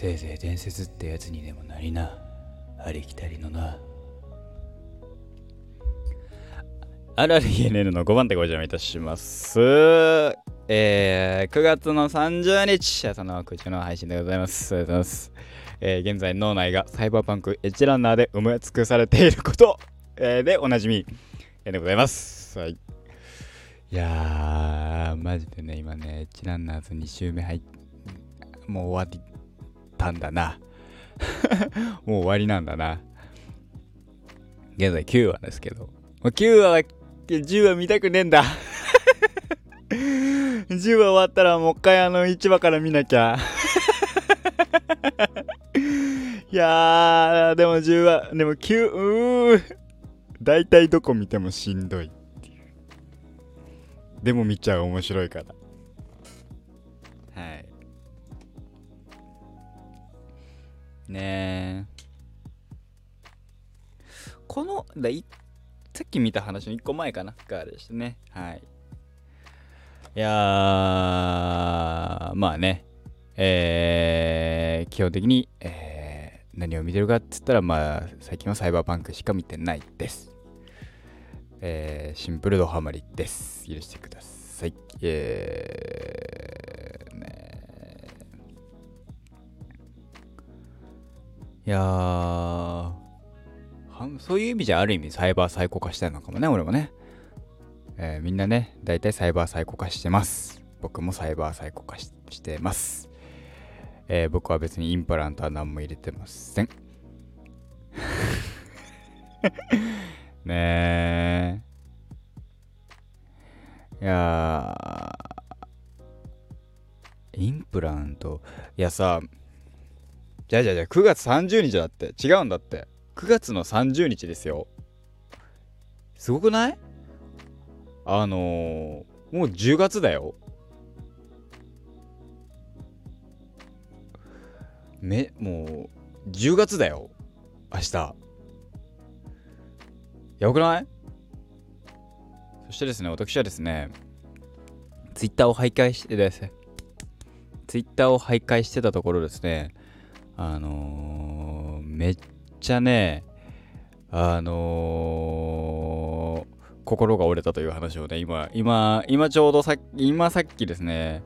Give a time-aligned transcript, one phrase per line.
[0.00, 2.16] せいぜい伝説ってやつにでもなりな。
[2.82, 3.76] ありきたりのな。
[7.16, 9.60] あるある ENN の5番手ご邪魔いたします。
[10.68, 14.74] えー、9月の30日朝の9時の配信でございます。
[14.74, 15.32] ありがとうございます。
[15.82, 19.78] えー、現在脳内がサイバーパンクエッジランナーで埋め尽くされていること、
[20.16, 21.04] えー、でおなじみ、
[21.64, 22.58] でございます。
[22.58, 22.70] はい。
[22.70, 22.78] い
[23.90, 27.60] やー、マジでね、今ね、エッジランナーズ2周目入っ、
[28.66, 29.39] もう終わっ
[30.00, 30.58] たんだな。
[32.06, 33.00] もう終わりなんだな。
[34.78, 35.90] 現在9話ですけど。
[36.22, 36.80] 9話は、
[37.28, 38.42] 10話見たくねえんだ。
[39.90, 43.36] 10話終わったらもう一回あの1話から見なきゃ。
[46.50, 49.76] いやー、でも10話、でも9、うー、
[50.42, 52.10] 大体どこ見てもしんどいっ
[52.40, 52.54] ていう。
[54.22, 55.59] でも見ちゃう面白いから。
[61.10, 61.86] ね。
[64.46, 65.24] この、だい
[65.94, 68.16] さっき見た話の1個前かながでしたね。
[68.30, 68.62] はい。
[70.16, 70.30] いやー、
[72.34, 72.84] まあね。
[73.36, 76.10] えー、基本的に、えー
[76.60, 80.30] 何を見てるかって言ったら、まあ、最近はサイバーパンクしか見てないです。
[81.62, 83.66] えー、シンプルドハマりです。
[83.66, 84.74] 許してください。
[85.00, 85.99] え
[91.70, 92.92] いやー、
[94.18, 96.90] そういう意味じゃある意味サイバー最高化したいのかもね、俺もね。
[97.96, 100.64] えー、みんなね、大体サイバー最高化してます。
[100.80, 102.10] 僕もサイバー最高化し
[102.42, 103.08] てます。
[104.08, 106.68] えー、僕は別にインプラントは何も入れてません。
[110.44, 111.62] ね
[114.00, 114.02] え。
[114.02, 115.16] いや
[117.34, 118.42] インプラント？
[118.76, 119.20] いやさ、
[120.50, 122.12] じゃあじゃじゃあ9月30日だって。
[122.20, 122.88] 違うんだって。
[123.14, 124.66] 9月の30日ですよ。
[126.16, 126.78] すごくない？
[128.04, 130.34] あのー、もう10月だよ。
[135.00, 135.88] め、も
[136.26, 137.10] う、10月だよ。
[137.72, 138.14] 明日。
[140.40, 140.86] やばくない？
[142.66, 143.92] そしてですね、私はですね、
[145.14, 146.52] ツイッターを徘徊してですね、
[147.68, 149.74] ツイッターを徘徊してたところですね、
[150.42, 152.16] あのー、めっ
[152.60, 153.24] ちゃね、
[154.10, 161.22] あのー、心が折れたという話をね、今、今、今ちょうどさっき、今さっきですね、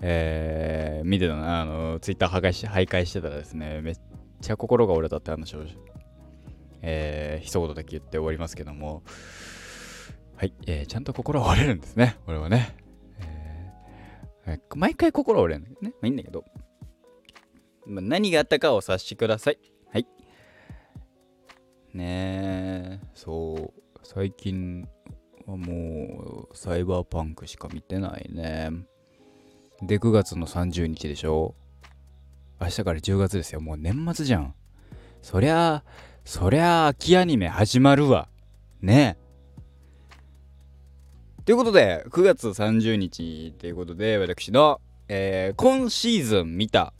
[0.00, 3.96] えー、見てたな、あの、ツイッター破壊し、徘徊してたらですね、めっ
[4.40, 5.64] ちゃ心が折れたって話を、
[6.80, 9.02] えー、一言だけ言って終わりますけども、
[10.36, 12.74] はい、えー、ちゃんと心は折れるんですね、俺はね。
[14.46, 15.90] えー、毎回心折れるんだけどね。
[16.00, 16.44] まあいいんだけど、
[17.86, 19.58] 何があったかを察しください。
[19.92, 20.06] はい。
[21.92, 24.88] ねえ、そう、最近
[25.46, 28.70] はもう、サイバーパンクしか見てないね。
[29.82, 31.54] で、9月の30日でしょ
[32.60, 33.60] 明日から10月ですよ。
[33.60, 34.54] もう年末じゃん。
[35.20, 35.84] そりゃあ、
[36.24, 38.28] そりゃあ秋アニメ始まるわ。
[38.80, 39.24] ねえ
[41.44, 46.93] ということで、9月30日ということで、私の、えー、今シーズン見た、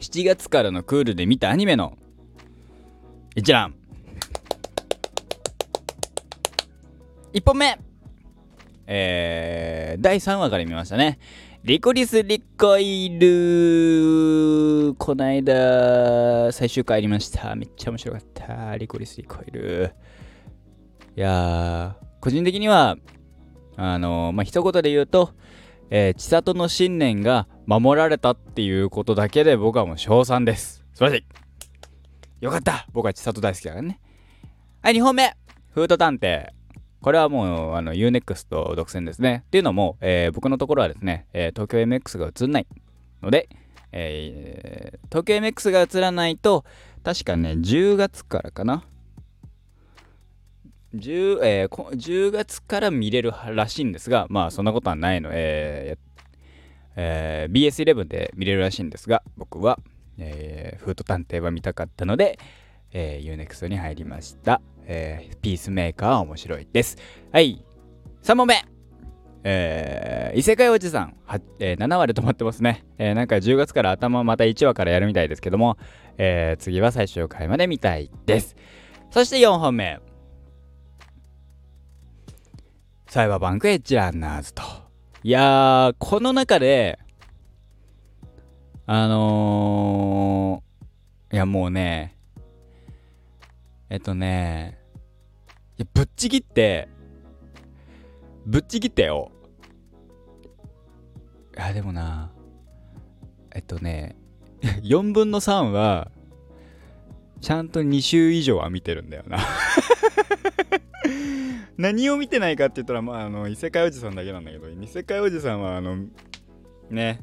[0.00, 1.98] 7月からのクールで見たアニメの
[3.36, 3.74] 一覧。
[7.34, 7.78] 1本目
[8.86, 11.18] えー、第3話から見ましたね。
[11.64, 17.54] リコリス・リコイルこないだ最終回ありました。
[17.54, 18.76] めっちゃ面白かった。
[18.78, 19.92] リコリス・リコイル。
[21.14, 22.96] いやー、個人的には、
[23.76, 25.34] あのー、まあ、一言で言うと、
[25.90, 30.84] えー、千里の信念が守られたっていうことだけで僕はもう賞賛です。
[30.92, 31.24] 素晴らしい。
[32.44, 34.00] よかった僕は千里大好きだからね。
[34.82, 35.36] はい、2本目。
[35.72, 36.48] フード探偵。
[37.00, 39.44] これはもう、あの、Unext 独占ですね。
[39.46, 42.66] っていうのも、えー、僕のところはですね、えー、東京 MX が映んない
[43.22, 43.48] ので、
[43.92, 46.64] えー、東京 MX が映らないと、
[47.04, 48.82] 確かね、10月からかな。
[50.96, 55.96] 10, えー、10月から見れるらしいんですが、まあそんなことはないの、え
[56.96, 59.78] えー、BS11 で見れるらしいんですが、僕は、
[60.18, 62.38] えー、フード探偵は見たかったので、
[62.92, 64.60] えー、Unext に入りました。
[64.84, 66.96] えー、ピースメーカーは面白いです。
[67.32, 67.64] はい。
[68.22, 68.64] 3問目。
[69.42, 71.16] えー、異世界おじさん、
[71.60, 72.84] えー、7話で止まってますね。
[72.98, 75.78] えー、なんか10月から頭また1話からやるみたいですけども、
[76.18, 78.56] えー、次は最終回まで見たいです。
[79.10, 80.00] そして4本目。
[83.06, 84.79] サイバーバンクエッジランナーズと。
[85.22, 86.98] いやー、この中で、
[88.86, 92.16] あのー、いやもうね、
[93.90, 94.78] えっとね、
[95.76, 96.88] いやぶっちぎって、
[98.46, 99.30] ぶっちぎってよ。
[101.54, 102.32] いや、でもな、
[103.54, 104.16] えっとね、
[104.62, 106.10] 4分の3は、
[107.42, 109.38] ちゃんと2週以上は見てるんだよな
[111.76, 116.06] 何を見てないかって言ったら、まあ、あの、異世界おじさんだけなんだけど、異世界おじさんは、あの、
[116.90, 117.20] ね、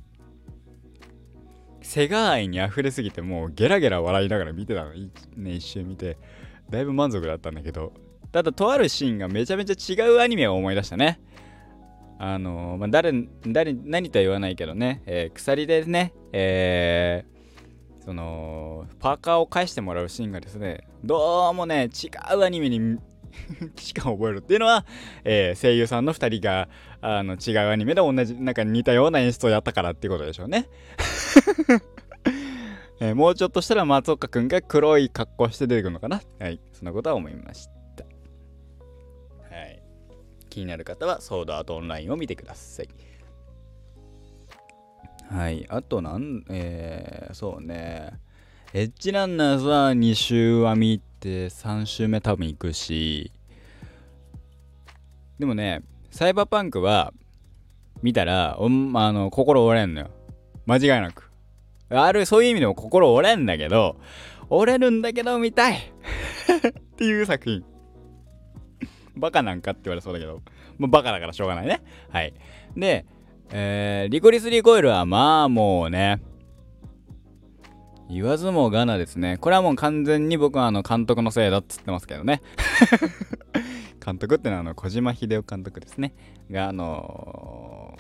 [1.81, 4.92] セガ愛に溢れすぎて、もうゲラゲラ笑いながら見てたの。
[4.94, 6.18] ね、一瞬見て、
[6.69, 7.94] だいぶ満足だったんだけど、
[8.31, 11.19] ただ、とあるシーンがめちゃめちゃ違うアニメを思い出したね。
[12.19, 13.13] あのまあ、誰、
[13.45, 22.98] 誰、何とは言わないけどね、えー、鎖でね、えー、その、パーカーを返してもらうシーンがですね、どうもね、違うアニメに
[23.78, 24.86] しか覚えるっていうのは、
[25.24, 26.69] えー、声優さんの2人が
[27.01, 30.68] あの違うアニメで同じなんか似たような演出をやったからっていうことでしょうね。
[33.00, 38.06] えー、もうちょっとしたら松岡くんが黒い格好して出てくるのかなはい、そんなことは思いました。
[39.56, 39.84] はい。
[40.50, 42.89] 気になる方はソードアートオンラインを見てください。
[45.30, 45.66] はい。
[45.69, 48.13] あとなん、えー、そうね。
[48.74, 53.31] エッジランナーズは2週は見て3週目多分行くし、
[55.39, 55.81] でもね、
[56.11, 57.13] サイバーパンクは
[58.01, 58.67] 見たら、おあ
[59.11, 60.09] の心折れんのよ。
[60.65, 61.29] 間違いなく。
[61.89, 63.97] ある、そういう意味でも心折れんだけど、
[64.49, 67.63] 折れるんだけど見たい っていう作品。
[69.15, 70.41] バカなんかって言われそうだけど、
[70.77, 71.81] もうバカだからしょうがないね。
[72.09, 72.33] はい。
[72.75, 73.05] で、
[73.51, 76.21] えー、リコリス・リコイルはまあもうね、
[78.09, 79.38] 言わずもがなですね。
[79.38, 82.42] これはもう完全に僕はあの監督のせいだっつってますけどね。
[84.04, 86.13] 監督ってのはあの小島秀夫監督ですね。
[86.50, 87.98] が、あの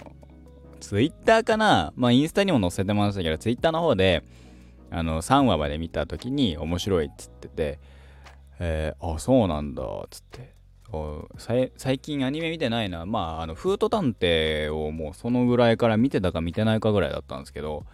[0.75, 1.91] ー、ツイッターかな？
[1.95, 4.23] まあインスタにも載せてましたけど、ツイッターの方で、
[4.89, 7.79] あの、3話まで見た時に面白いっつってて、
[8.59, 10.55] えー、あ、そうなんだ、っつって。
[11.75, 13.05] 最近アニメ見てないな。
[13.05, 17.85] まあ、あの、フート探偵をもうそのぐらいから見てたか見てないかぐらいだったんですけど、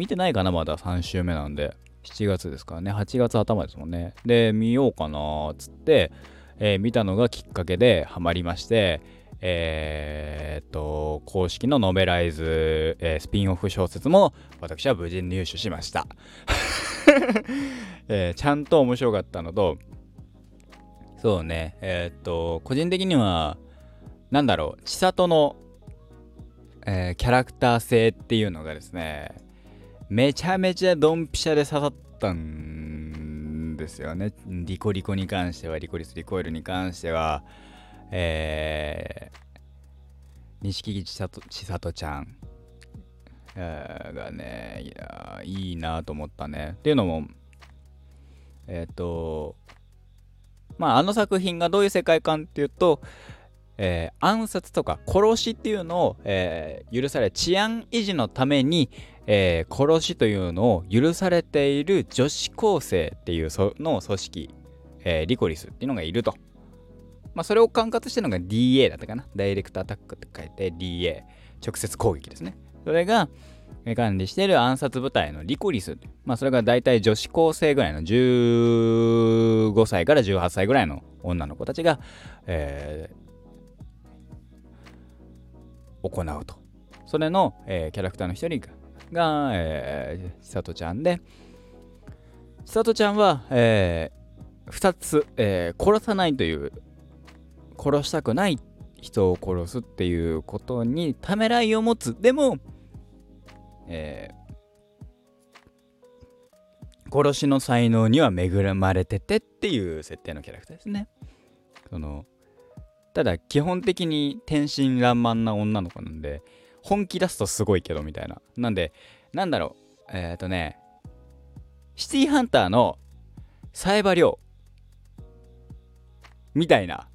[0.00, 1.76] 見てないかなまだ3週目なんで。
[2.04, 2.90] 7月ですからね。
[2.90, 4.14] 8月頭ですもんね。
[4.24, 6.10] で、見ようかなっつって、
[6.58, 9.02] えー、見たのがきっかけでハマりまして、
[9.42, 14.32] えー、っと、公式のノベライズ、えー、スピンオフ小説も
[14.62, 16.06] 私は無事入手しました。
[18.08, 19.76] えー、ちゃんと面白かったのと、
[21.18, 23.58] そうね、え、っと、個人的には、
[24.30, 25.56] なんだろう、千里の、
[26.86, 29.49] え、キャラクター性っていうのがですね、
[30.10, 34.32] めちゃめちゃドンピシャで刺さったんですよね。
[34.44, 37.44] リコリコに関しては、リコリスリコイルに関しては、
[38.10, 39.58] えー、
[40.62, 42.36] 錦木千里ちゃん、
[43.54, 46.74] えー、がね、いや、いいなと思ったね。
[46.78, 47.28] っていうのも、
[48.66, 49.54] えっ、ー、と、
[50.76, 53.00] まあ、あの作品がどういう世界観っていうと、
[53.78, 58.90] えー、暗殺とか殺しっていうのを、えー、許され治安維持のために、
[59.32, 64.50] えー、殺しというのを許されている女子高生っていうその組織、
[65.04, 66.34] えー、リコリスっていうのがいると。
[67.32, 69.24] まあ、それを管轄してるのが DA だったかな。
[69.36, 71.22] ダイレクトアタックって書いて DA。
[71.64, 72.56] 直接攻撃ですね。
[72.84, 73.28] それが
[73.94, 75.96] 管理している暗殺部隊のリコリス。
[76.24, 82.00] まあ、それが大体女子高生ぐらいの15歳から18歳ぐらいの女の子たちが、
[82.48, 86.56] えー、行うと。
[87.06, 88.79] それの、えー、キャラクターの一人が
[89.12, 91.20] が、えー、千里ちゃんで、
[92.64, 96.72] 千里ちゃんは、えー、2つ、えー、殺さないという、
[97.78, 98.58] 殺したくない
[99.00, 102.16] 人を殺すっていうことにためらいを持つ。
[102.20, 102.58] でも、
[103.88, 111.08] えー、殺しの才能には恵まれててっていう設定のキャラクターですね。
[111.88, 112.24] その
[113.12, 116.42] ただ基本的に天真爛漫な女の子なんで
[116.82, 118.40] 本気出すとすごいけどみたいな。
[118.56, 118.92] なんで、
[119.32, 119.76] なんだろ
[120.08, 120.10] う。
[120.12, 120.78] えっ、ー、とね、
[121.96, 122.98] シティハンターの
[123.72, 124.38] サエバリョウ
[126.54, 127.08] みたいな。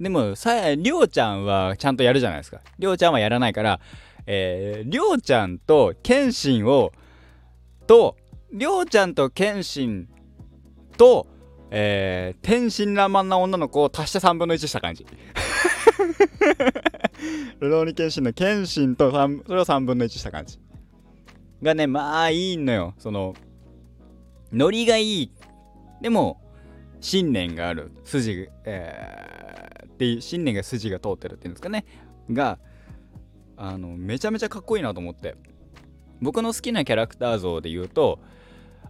[0.00, 2.60] でも、さ、りょうちゃんはちゃんとやるじゃないですか。
[2.78, 3.80] りょうちゃんはやらないから、
[4.26, 6.92] えー、りょうちゃんと謙信を、
[7.86, 8.16] と、
[8.52, 10.08] りょうちゃんと謙信
[10.96, 11.26] と、
[11.70, 15.06] えー、天真爛漫な女の子を足して3分の1した感じ。
[17.60, 20.58] ルローニケンシンのケンシンとそれを3分の1した感じ。
[21.62, 22.94] がね、まあいいのよ。
[22.98, 23.34] その、
[24.52, 25.32] ノリがいい。
[26.00, 26.40] でも、
[27.00, 27.90] 信念がある。
[28.04, 31.84] 筋、えー、って、信念が筋が通ってるっていうんですかね。
[32.30, 32.58] が、
[33.56, 35.36] あの、めちゃめちゃかっこいいなと思って。
[36.20, 38.18] 僕の好きなキャラクター像で言うと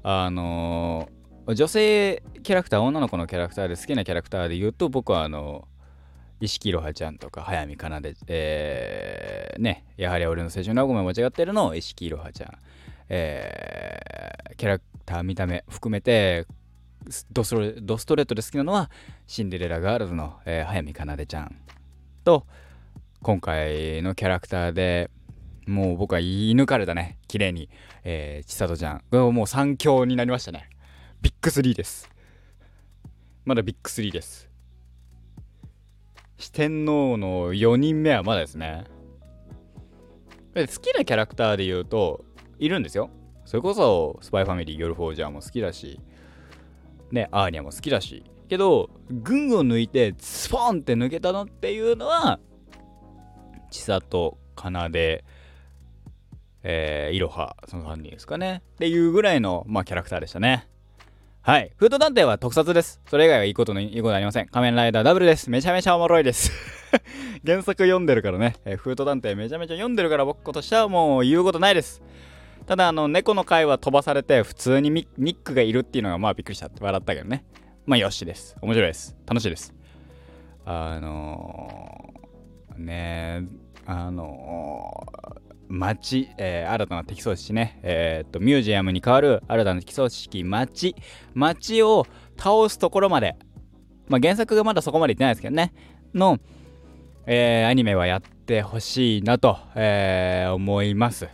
[0.02, 5.68] あのー、女性キャラクター女の子のキャラクターで好きなキャラクターで言うと僕はあの
[6.40, 12.52] 石木いろはちゃんとか早見かなで、えー、ねやはり俺の青春ラブコメ間違ってるの石木いろはちゃん、
[13.08, 16.46] えー、キャラクター見た目含めて
[17.32, 18.90] ドストレドストレートで好きなのは
[19.26, 21.56] シンデレラガールズの、えー、早見かなでちゃん
[22.24, 22.46] と
[23.22, 25.10] 今回のキャラクターで
[25.68, 27.18] もう僕は言い抜かれたね。
[27.28, 27.68] 綺麗に、
[28.02, 30.70] えー、千里ちゃんもう3強になりましたね。
[31.20, 32.08] ビッグ3です。
[33.44, 34.47] まだビッグ3です。
[36.38, 38.84] 四天王の4人目はまだですね。
[40.54, 42.24] 好きなキャラクターで言うと
[42.58, 43.10] いるんですよ。
[43.44, 46.00] それこそスパイファミリーヨルフォージャーも好きだし
[47.10, 48.24] ねアーニャも好きだし。
[48.48, 52.40] けど群を抜いてスポンって抜けたのっていうのは
[53.70, 55.24] 千里かなで
[56.62, 58.62] えー、いろはその3人ですかね。
[58.74, 60.67] っていうぐらいの、まあ、キャラクターでしたね。
[61.48, 61.72] はい。
[61.78, 63.00] フード探偵は特撮です。
[63.08, 64.48] それ以外はいいことのいいことありません。
[64.48, 65.48] 仮面ライダーダブルです。
[65.48, 66.52] めちゃめちゃおもろいです。
[67.42, 72.02] 原作読んでるからね、えー、フード探偵めちゃめちゃ読んでるから僕としてはもう言うことないです。
[72.66, 77.46] ただ、あの、猫の回は飛ばされて普通にニックがいるっていうのがまあびっくりしたって笑ったけどね。
[77.86, 78.54] まあよしです。
[78.60, 79.16] 面白いです。
[79.26, 79.74] 楽しいです。
[80.66, 83.44] あのー、ね
[83.86, 90.96] あのー町、えー、新たな敵組織ね、えー、っと、ミュージアムに代わる新たな敵組織、町、
[91.34, 92.06] 町を
[92.36, 93.36] 倒すところまで、
[94.08, 95.72] まあ、原作がまだそこまでいってないですけどね、
[96.14, 96.38] の、
[97.26, 101.28] えー、アニメはやってほしいなと、え、思います。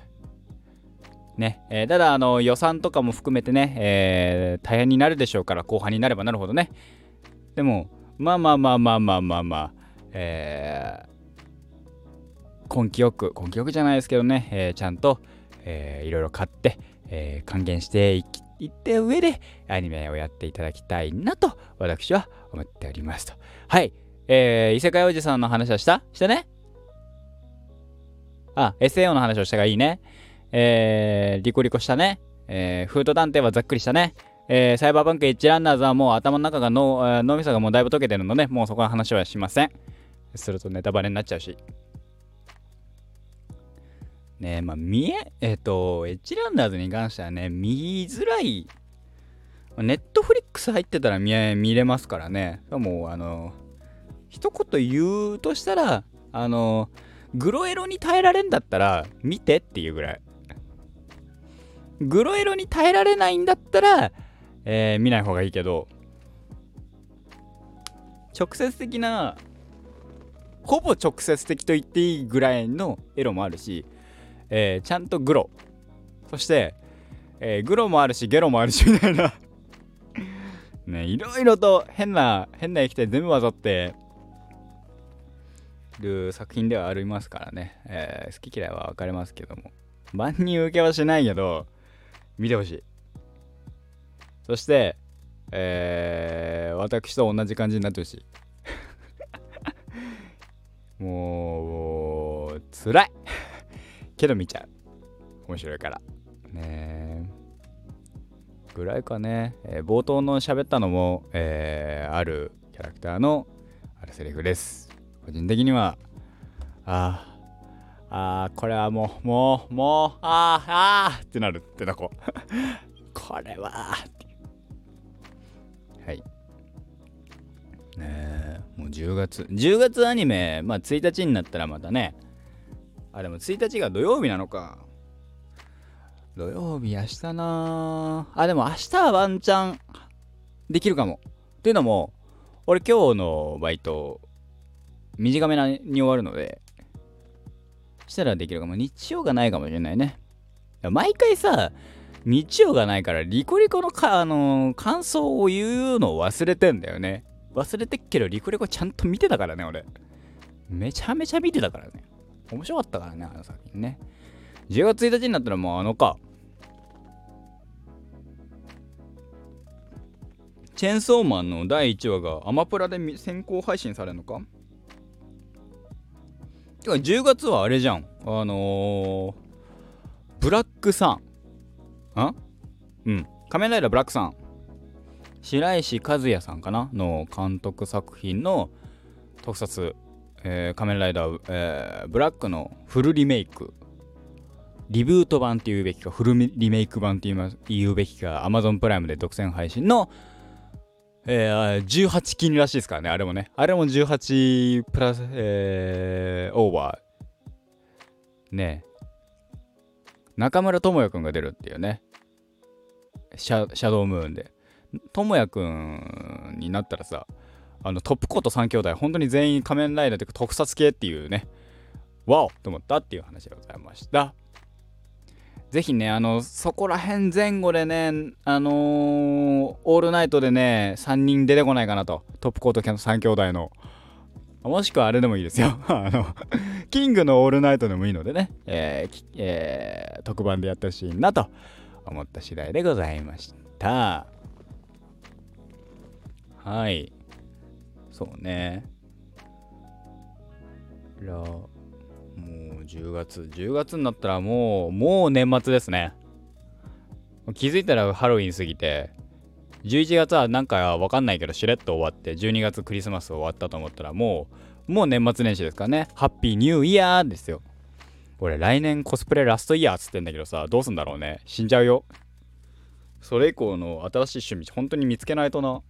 [1.36, 6.70] ね、え、ただあの予算とかも含めてね、え、大変になるでしょうから後半になればなるほどね
[7.56, 9.72] でもまあまあまあまあまあまあまあ、
[10.12, 11.08] えー、
[12.72, 15.20] 根気よく根気よくじゃないですけどね、えー、ちゃんと、
[15.64, 16.78] えー、いろいろ買って、
[17.08, 18.24] えー、還元してい
[18.66, 23.34] って上でアニメをやっていただきたいなと私は思っておりますと。
[23.68, 23.92] はい
[24.28, 26.02] えー、異世界おじさんの話はした？
[26.12, 26.46] したね？
[28.54, 30.00] あ SAO の話をしたがいいね。
[30.52, 32.20] えー、リコリコしたね。
[32.46, 34.14] えー、フード探偵はざっくりしたね。
[34.48, 39.70] えー、サイバーバンクエッジランナーズはもう頭の中が脳脳みそがもうだいぶ溶けてるので、もうそこは話はしません。
[40.34, 41.56] するとネタバレになっちゃうし。
[44.40, 48.66] ねまあ見え、えっ、と、エッジランダーズに関してはね、見づらい。
[49.76, 52.62] ネットフリックス入ってたら見見れますからね。
[52.70, 53.52] もう、あの、
[54.28, 56.90] 一言言うとしたら、あの、
[57.34, 60.20] グロエロに耐えられんだったら、見てっていうぐらい。
[62.00, 64.12] グロエロに耐えられないんだったら、
[64.64, 65.88] えー、見ない方がいいけど、
[68.38, 69.36] 直接的な、
[70.62, 73.84] ほぼ直接的と言っていいぐらいのエロもあるし、
[74.56, 75.50] えー、ちゃんとグロ。
[76.30, 76.76] そして、
[77.40, 79.34] えー、グロもあるしゲロもあるしみたいな。
[80.86, 83.96] ねいろいろと変な変な液体全部混ざって
[85.98, 89.72] る作品ではありますからね、えー、好き嫌いは分かれますけども。
[90.12, 91.66] 万人受けはしないけど
[92.38, 92.84] 見てほしい。
[94.44, 94.96] そして
[95.50, 98.24] えー、私と同じ感じになってほし
[100.98, 101.02] い。
[101.02, 103.23] もう辛い。
[104.24, 104.68] けど見ちゃう。
[105.48, 106.00] 面白いから。
[106.52, 107.30] ね
[108.74, 113.46] ぐらいかね、えー、冒頭の喋ったのも、えー、あるキャラクターの
[114.00, 114.88] あるセリフです。
[115.24, 115.98] 個人的には、
[116.86, 117.36] あ
[118.10, 122.10] あ、あこれはもう、もう、もう、ああ、あってなるってなこ。
[123.12, 123.94] これは、
[126.06, 126.22] はい。
[127.98, 129.42] ねもう10月。
[129.50, 132.14] 10月アニメ、まあ1日になったらまたね、
[133.14, 134.78] あ、でも1日が土曜日なのか。
[136.36, 139.78] 土曜日、明日なあ、でも明日はワンチャン
[140.68, 141.20] できるかも。
[141.58, 142.12] っていうのも、
[142.66, 144.20] 俺今日のバイト、
[145.16, 146.60] 短めなに終わるので、
[148.08, 148.74] したらできるかも。
[148.74, 150.18] 日曜がないかもしれないね。
[150.82, 151.70] 毎回さ、
[152.24, 157.24] 日曜がないからリコリコのか、あのー、感想を言うのを忘れてんだよね。
[157.54, 159.84] 忘れてっけど、リコリコちゃんと見てたからね、俺。
[160.68, 162.02] めちゃめちゃ見てたからね。
[162.52, 163.98] 面白かったからね、あの作品ね。
[164.70, 166.16] 10月1日になったらもうあのか。
[170.74, 174.40] チェーンソーマンの第1話がアマプラで先行配信されるのか？
[176.82, 178.06] てか10月はあれじゃん。
[178.26, 179.34] あのー、
[180.40, 181.20] ブラックさ
[182.16, 182.20] ん。
[182.20, 182.34] ん
[183.06, 183.26] うん。
[183.48, 184.34] 仮面ライダーブラックさん。
[185.42, 186.90] 白石和也さんかな？
[186.92, 188.68] の監督作品の
[189.42, 189.94] 特撮
[190.44, 193.74] えー、仮面ライダー、えー、ブラックのフルリメイク
[194.90, 197.34] リブート版っていうべきか、フルリメイク版って
[197.68, 200.10] 言うべきか、Amazon プライムで独占配信の、
[201.26, 203.50] えー、18金らしいですからね、あれもね。
[203.56, 208.56] あれも18プラス、えー、オーバー。
[208.56, 208.84] ね
[210.36, 212.02] 中村智也くんが出るっていうね。
[213.36, 214.52] シャシャドウムーンで。
[215.12, 217.26] 智也くんになったらさ、
[217.84, 221.46] あのトップコート3兄弟、本当に全員仮面ライダーというか特撮系っていうね、
[222.26, 224.34] わおと思ったっていう話でございました。
[225.70, 232.22] ぜひね、あの、そこら辺前後でね、あのー、オールナイトでね、3人出てこないかなと。
[232.40, 233.70] トップコート3兄弟の。
[234.62, 235.78] もしくはあれでもいいですよ。
[235.88, 236.26] あの、
[236.90, 241.48] キングのオールナイトでもいいのでね、えーえー、特番でやってほしいなと
[242.06, 244.26] 思った次第でございました。
[246.64, 247.12] はい。
[248.14, 248.84] そうね。
[251.20, 251.64] ら、も
[252.36, 252.38] う
[252.84, 256.12] 10月、10月になったらもう、もう年末ですね。
[257.54, 259.10] 気づいたらハロウィン過ぎて、
[259.82, 264.46] 11月はなんかわかんないけどしれっと終わって、12月クリスマス終わったと思ったらも
[264.86, 266.06] う、もう年末年始ですからね。
[266.14, 267.62] ハッピーニューイヤーですよ。
[268.38, 271.40] 俺来年コスプレラストイヤーっつってんだけどさ、どうすんだろうね。
[271.46, 272.04] 死んじゃうよ。
[273.20, 275.82] それ以降の新しい趣味、本当に見つけないとな。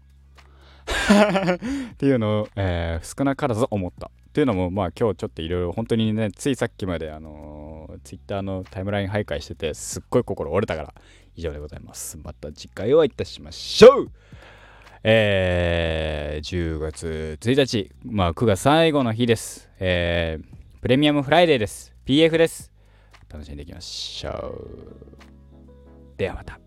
[1.05, 4.11] っていうのを、えー、少なからず思った。
[4.33, 10.95] というのも、まあ今日ちょっといろいろ本当にね、ついさっきまであのー、ツイッターのタイムライン徘徊してて、すっごい心折れたから、
[11.37, 12.19] 以上でございます。
[12.19, 14.11] また次回お会いいたしましょう
[15.07, 19.69] えー、10月1日、まあ9月最後の日です。
[19.79, 21.95] えー、プレミアムフライデーです。
[22.07, 22.73] PF です。
[23.29, 26.17] 楽しんでいきましょう。
[26.17, 26.59] ではまた。